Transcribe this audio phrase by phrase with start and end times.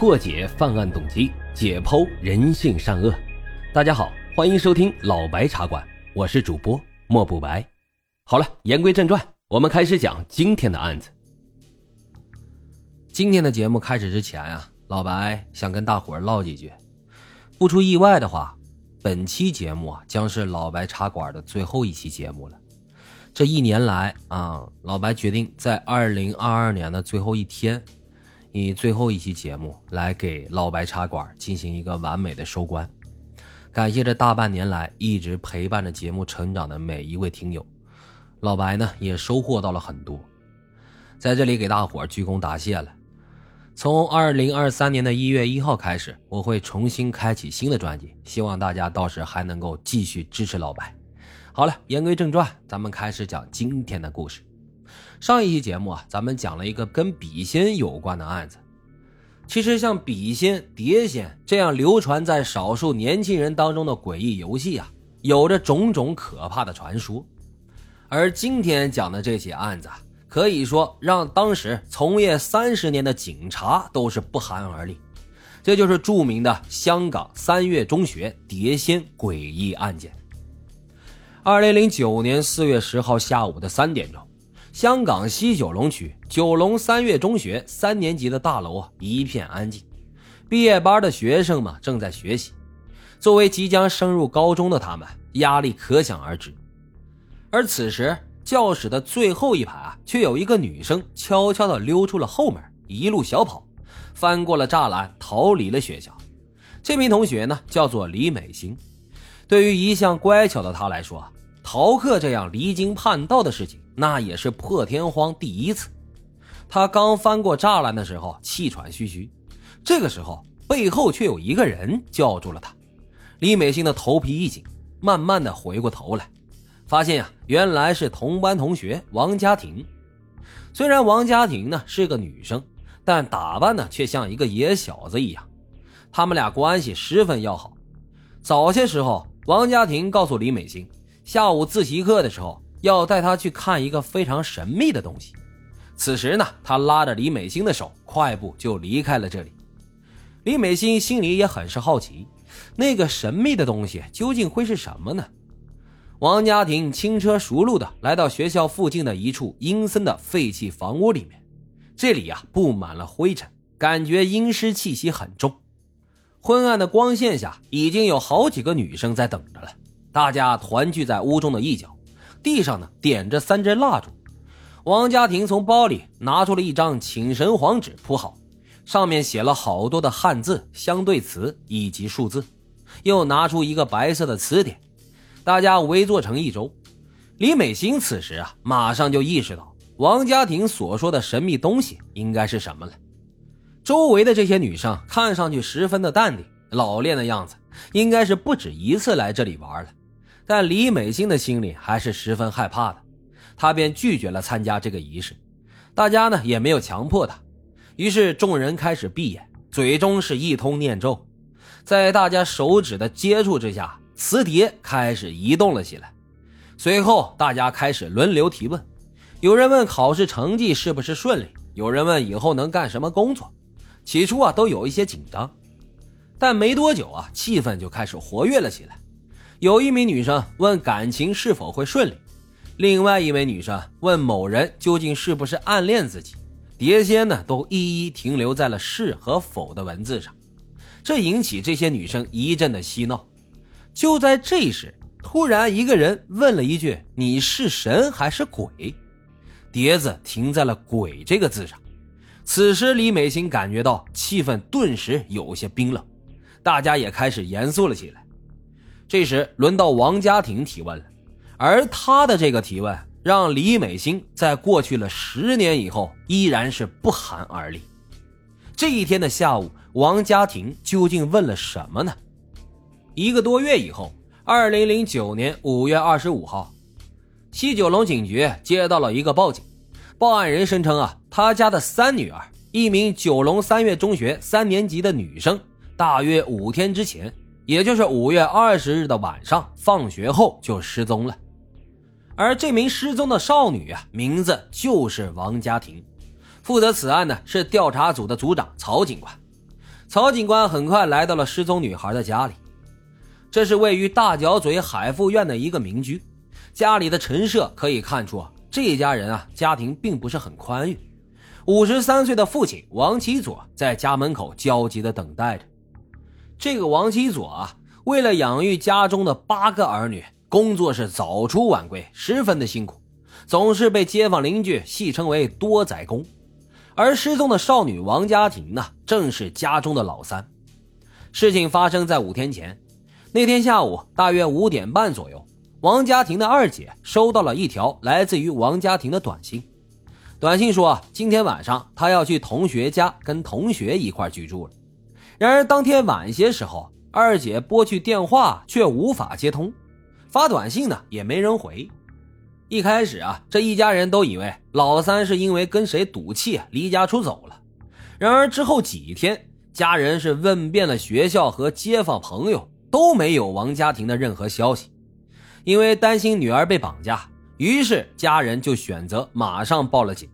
[0.00, 3.14] 破解犯案动机，解剖人性善恶。
[3.70, 7.62] 大家好，欢迎收听老白茶馆，我是主播莫不白。
[8.24, 11.10] 好了，言归正传，我们开始讲今天的案子。
[13.12, 16.72] 今天的节目开始之前啊，老白想跟大伙儿唠几句。
[17.58, 18.56] 不出意外的话，
[19.02, 22.56] 本期节目啊将是老白茶馆的最后一期节目了。
[23.34, 27.84] 这一年来啊，老白决定在二零二二年的最后一天，
[28.52, 32.88] 以最后一期节目来给老白茶馆进行一个完美的收官。
[33.72, 37.64] 感谢这大半年来一直陪伴着节目成长的每一位听友，
[38.40, 40.18] 老白呢也收获到了很多，
[41.18, 42.92] 在这里给大伙鞠躬答谢了。
[43.76, 50.92] 从二零二三年的一月一号开始，我会重新开启新的专辑，希望大家到时还能够继续支持老白。
[51.52, 54.42] 好了，言归正传，咱们开始讲今天的故事。
[55.20, 58.56] 上一期节目啊，咱们讲了一个跟笔仙有关的案子。
[59.46, 64.90] 其实像笔仙、碟仙这样流传在少数年轻人当中的诡异游戏啊，
[65.20, 67.24] 有着种种可怕的传说。
[68.08, 69.88] 而今天讲的这起案子。
[70.26, 74.96] 可以说，让当时从业三十年的警察都是不寒而栗。
[75.60, 80.16] 这就是著名的香港三月中学碟仙诡异案件。
[81.42, 84.24] 二零零九年四月十号下午的三点钟，
[84.72, 89.82] 香港西九龙区九龙三月中学三年级的大楼啊一片安静，
[90.48, 92.52] 毕业班的学生们正在学习。
[93.18, 96.54] 作为即将升入高中的他们，压力可想而知。
[97.50, 98.16] 而此时。
[98.42, 103.64] 教室的最后一排啊，却有一个女生悄悄地溜出了后门，一路小跑，
[104.12, 106.10] 翻过了栅栏，逃离了学校。
[106.82, 108.76] 这名同学呢，叫做李美心。
[109.46, 111.24] 对于一向乖巧的她来说，
[111.62, 115.88] 逃课这样离经叛道的事情，那也是破天荒第一次。
[116.68, 119.30] 他刚翻过栅栏的时候，气喘吁吁。
[119.84, 122.74] 这个时候，背后却有一个人叫住了他。
[123.40, 124.62] 李美心的头皮一紧，
[125.00, 126.30] 慢慢的回过头来。
[126.86, 129.84] 发现呀，原来是同班同学王佳婷。
[130.72, 132.62] 虽然王佳婷呢是个女生，
[133.04, 135.42] 但打扮呢却像一个野小子一样。
[136.12, 137.72] 他们俩关系十分要好。
[138.42, 140.88] 早些时候，王佳婷告诉李美心，
[141.24, 145.32] 下午自习课的时候要带他去看一个非常神秘的东西。
[145.96, 149.52] 此时呢，他拉着李美心的手，快步就离开了这里。
[150.44, 152.26] 李美心心里也很是好奇，
[152.76, 155.26] 那个神秘的东西究竟会是什么呢？
[156.20, 161.42] 王家庭轻车熟路的来到学校附近的一处阴森的废弃房屋里面，
[161.96, 163.48] 这里呀布满了灰尘，
[163.78, 165.54] 感觉阴湿气息很重。
[166.42, 169.68] 昏暗的光线下，已经有好几个女生在等着了。
[170.12, 171.94] 大家团聚在屋中的一角，
[172.42, 174.10] 地上呢点着三支蜡烛。
[174.84, 178.34] 王家庭从包里拿出了一张请神黄纸铺好，
[178.84, 182.42] 上面写了好多的汉字、相对词以及数字，
[183.02, 184.80] 又拿出一个白色的词典。
[185.44, 186.72] 大家围坐成一周，
[187.38, 192.92] 李美心此时啊，马上就意识到王家庭所说的神秘东西应该是什么了。
[193.84, 197.54] 周围的这些女生看上去十分的淡定、老练的样子，
[197.92, 199.90] 应该是不止一次来这里玩了。
[200.50, 202.96] 但李美心的心里还是十分害怕的，
[203.56, 205.36] 她便拒绝了参加这个仪式。
[205.94, 207.38] 大家呢也没有强迫她，
[207.94, 211.24] 于是众人开始闭眼，嘴中是一通念咒，
[211.84, 213.96] 在大家手指的接触之下。
[214.16, 216.12] 磁碟开始移动了起来，
[216.76, 218.84] 随后大家开始轮流提问，
[219.38, 223.54] 有人问考试成绩是不是顺利，有人问以后能干什么工作。
[224.04, 225.48] 起初啊，都有一些紧张，
[226.40, 228.98] 但没多久啊，气氛就开始活跃了起来。
[229.60, 232.14] 有一名女生问感情是否会顺利，
[232.78, 236.34] 另外一位女生问某人究竟是不是暗恋自己。
[236.78, 240.34] 碟仙呢，都一一停留在了是和否的文字上，
[241.04, 243.22] 这引起这些女生一阵的嬉闹。
[243.92, 248.94] 就在这时，突然一个人问了一句：“你是神还是鬼？”
[249.70, 251.78] 碟子停在了“鬼”这个字上。
[252.44, 256.02] 此时，李美心感觉到气氛顿时有些冰冷，
[256.62, 258.24] 大家也开始严肃了起来。
[259.10, 261.04] 这时，轮到王家庭提问了，
[261.56, 267.80] 而他的这个提问让李美心在过去了十年以后依然是不寒而栗。
[268.76, 272.14] 这一天的下午，王家庭究竟问了什么呢？
[273.16, 274.14] 一个多月以后，
[274.44, 276.72] 二零零九年五月二十五号，
[277.50, 279.64] 西九龙警局接到了一个报警。
[280.18, 282.40] 报案人声称啊，他家的三女儿，
[282.70, 285.58] 一名九龙三月中学三年级的女生，
[285.96, 287.34] 大约五天之前，
[287.70, 291.36] 也就是五月二十日的晚上，放学后就失踪了。
[292.34, 296.04] 而这名失踪的少女啊，名字就是王佳婷。
[296.64, 299.32] 负责此案呢，是调查组的组长曹警官。
[300.08, 302.54] 曹警官很快来到了失踪女孩的家里，
[303.52, 306.20] 这是位于大角嘴海富苑的一个民居。
[306.72, 310.98] 家里的陈设可以看出，这家人啊，家庭并不是很宽裕。
[311.66, 315.64] 五十三岁的父亲王启佐在家门口焦急地等待着。
[316.60, 317.74] 这个王七佐啊，
[318.04, 323.00] 为了养育家中的八个儿女，工作是早出晚归，十分的辛苦，
[323.46, 326.22] 总是被街坊邻居戏称为“多仔公”。
[326.94, 330.46] 而失踪的少女王家婷呢，正是家中的老三。
[331.32, 332.78] 事情发生在五天前，
[333.32, 335.42] 那天下午大约五点半左右，
[335.80, 339.66] 王家婷的二姐收到了一条来自于王家婷的短信。
[340.38, 344.72] 短信说，今天晚上她要去同学家跟同学一块居住了。
[345.40, 349.72] 然而当天晚些时候，二姐拨去电话却无法接通，
[350.28, 351.90] 发短信呢也没人回。
[352.68, 357.58] 一开始啊，这一家人都以为老三是因为跟谁赌气离家出走了。
[358.18, 364.90] 然而之后几天，家人是问遍了学校和街坊朋友，都没有王家庭的任何消息。
[365.64, 367.26] 因为担心女儿被绑架，
[367.56, 370.28] 于是家人就选择马上报了警。